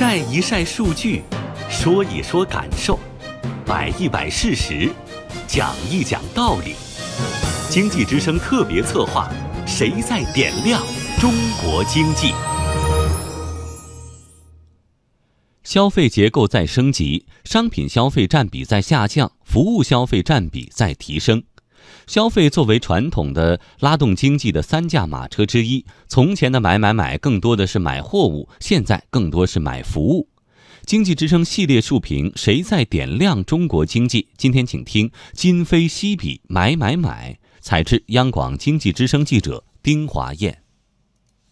[0.00, 1.22] 晒一晒数据，
[1.68, 2.98] 说一说感受，
[3.66, 4.88] 摆一摆事实，
[5.46, 6.74] 讲一讲道理。
[7.68, 9.30] 经济之声特别策划：
[9.66, 10.82] 谁在点亮
[11.20, 11.30] 中
[11.62, 12.32] 国经济？
[15.62, 21.42] 消费结构在升级，商品消费占比在下降，服务消费占比在提升。
[22.06, 30.28] 消费作为传统的拉动经济的三驾马车之一，从前的买买买更多的是买货物，现在更多是买服务。
[30.86, 34.28] 经济之声系列述评：谁在点亮中国经济？
[34.36, 37.38] 今天请听今非昔比，买买买。
[37.60, 40.62] 采制央广经济之声记者丁华燕。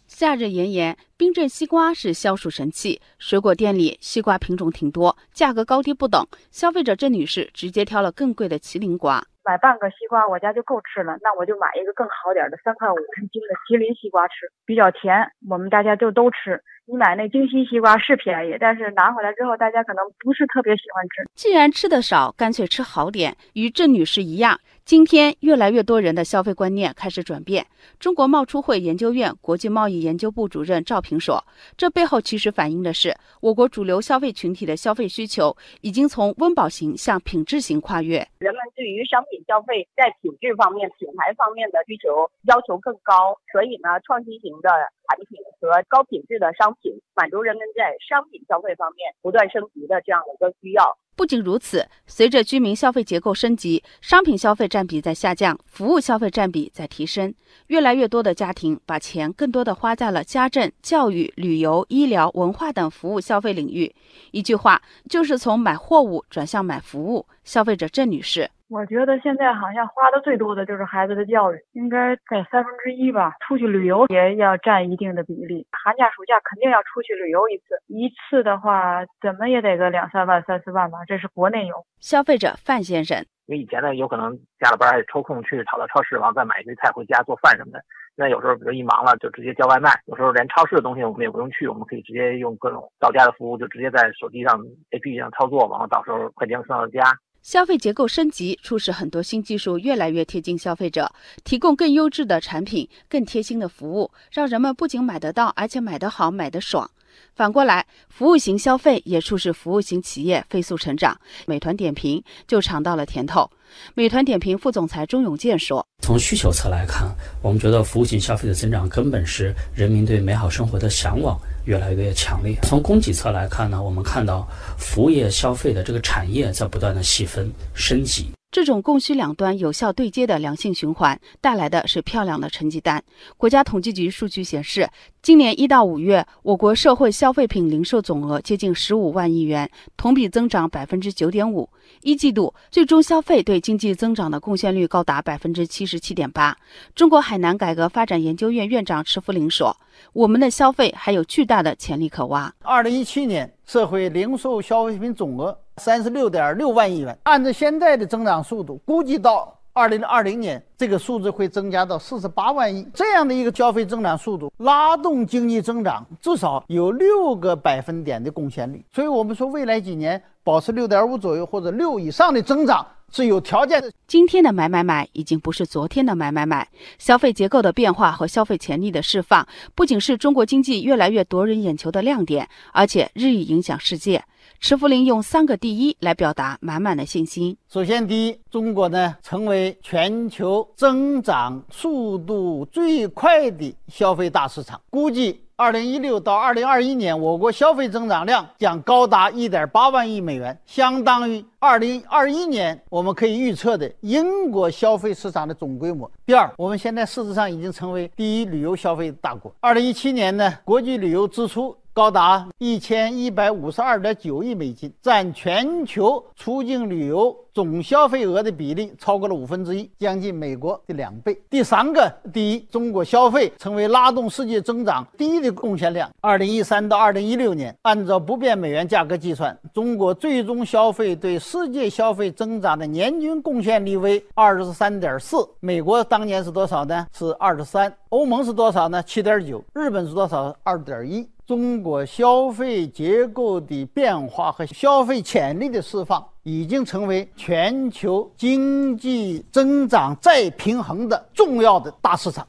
[0.09, 3.01] 夏日炎炎，冰镇西瓜是消暑神器。
[3.19, 6.27] 水果店里西瓜品种挺多，价格高低不等。
[6.51, 9.25] 消费者郑女士直接挑了更贵的麒麟瓜。
[9.49, 11.17] 买半个西瓜，我家就够吃了。
[11.23, 14.35] 那我就买一个更好点的，三块五一斤的麒麟西瓜吃，
[14.67, 16.63] 比较甜，我们大家就都吃。
[16.85, 21.25] 你买那京西西瓜是便宜，但是拿回来之后，大家可能不是特别喜欢吃。
[21.35, 23.35] 既然吃的少，干脆吃好点。
[23.55, 27.67] 与郑女士一样，今天越来越多人的消费观念开始转变。
[28.01, 31.45] 中国贸出会研究院国际贸易研究部主任赵平说
[31.77, 38.17] ：“这背后其实反映的是我国主流消费群体的消费需求已经从温饱型向品质型跨越。
[38.39, 44.71] 人们对于商品消费在品质方面、品牌方面的需求要求更高，所以呢，创新型的。”
[45.09, 50.99] 产品和高品质的商品，满足人们在商品消费方面不断升级的这样的一个需要。
[51.19, 57.35] 不仅如此，随着居民消费结构升级，商品消费占比在下降，服务消费占比在提升。
[57.67, 63.93] 越来越多的家庭把钱更多的花在了家政、教育、旅游、医疗、文化等服务消费领域。
[64.31, 67.27] 一句话，就是从买货物转向买服务。
[67.43, 68.49] 消费者郑女士。
[68.71, 73.33] 我觉得现在好像花的最多的就是孩子的教育，应该在三分之一吧。
[73.47, 80.99] 出去旅游也要占一定的比例，寒假暑假肯定要出去旅游一次，一次的话怎么也得个两三万、三四万吧。
[81.07, 81.75] 这是国内游。
[82.01, 83.17] 消费者范先生，
[83.47, 87.83] 因为以前呢，有可能下了班还抽空去跑到超市，然后再买一堆菜回家做饭什么的。
[88.17, 89.91] 现在有时候比如一忙了，就直接叫外卖。
[90.05, 94.61] 有时候连超市的东西我们也不用去，我们可以直接用各种到家的服务，就直接在手机上
[94.91, 97.03] APP 上操作，然后到时候快递送到家。
[97.43, 101.11] 消费结构升级，促使很多新技术越来越贴近消费者，
[101.45, 106.91] 提供更优质的产品、更贴心的服务，让人们不仅买得到，而且买得好、买得爽。
[107.35, 111.17] 反过来，服务型消费也促使服务型企业飞速成长。
[111.47, 113.49] 美团点评就尝到了甜头。
[113.95, 122.59] 美团点评副总裁钟永健说：“从需求侧来看，我们觉得服务型消费的增长根本是人民对美好生活的向往越来越强烈。
[122.63, 124.49] 从供给侧来看呢，我们看到
[124.79, 133.05] 服务业消费的这个产业在不断的细分升级。”这种供需两端有效对接的良性循环，带来的是漂亮的成绩单。
[133.37, 134.89] 国家统计局数据显示，
[135.29, 141.69] 今年一到五月，我国社会消费品零售总额接近十五万亿元，同比增长百分之九点五。
[142.01, 146.57] 一季度最终消费对经济增长的贡献率高达百分之七十七点八。
[146.95, 149.77] 中国海南改革发展研究院院长池福林说
[150.15, 155.55] ：“我们的消费还有巨大的潜力可挖。”二零一七年社会零售消费品总额。
[155.77, 162.85] 三十六点六万亿元，按照现在的增长速度，估计到二零二零年，这个数字会增加到四十八万亿。
[162.93, 168.85] 这样的一个消费增长速度，拉动经济增长至少有六个百分点的贡献率。
[168.93, 173.93] 所以，我们说未来几年保持六点五左右或者六以上的增长是有条件的。
[174.07, 176.67] 今天的买买买已经不是昨天的买买买，
[176.99, 184.25] 消费结构的变化和消费潜力的释放，不仅是中国经济越来越夺人眼球的亮点，而且日益影响世界。
[184.59, 187.55] 池福林用三个“第一”来表达满满的信心。
[187.71, 194.81] 首先，第一，中国呢成为全球增长速度最快的消费大市场。
[194.89, 206.09] 估计二零一六到二零二一年，我国消费增长量将高达一点八万亿美元，相当于二零二一年我们可以预测的英国消费市场的总规模。
[206.25, 209.53] 第二，我们现在事实上已经成为第一旅游消费大国。
[209.59, 211.77] 二零一七年呢，国际旅游支出。
[211.99, 221.37] 高达一千一百五十二点九亿美金，占全球出境旅游总消费额的比例超过了五分之一，将近美国的两倍。
[221.51, 226.09] 第三个，第一，中国消费成为拉动世界增长第一的贡献量。
[226.21, 235.39] 二零一三到二零一六年，按照不变美元价格计算，中国最终消费对世界消费增长的年均贡献率为二十三点四。
[235.59, 237.09] 美国当年是多少呢？
[237.13, 237.93] 是二十三。
[238.11, 239.03] 欧盟是多少呢？
[239.03, 239.61] 七点九。
[239.75, 240.57] 日本是多少？
[240.63, 241.29] 二点一。
[241.49, 252.47] 中国消费结构的变化和消费潜力的释放，已经成为全球经济增长再平衡的重要的大市场。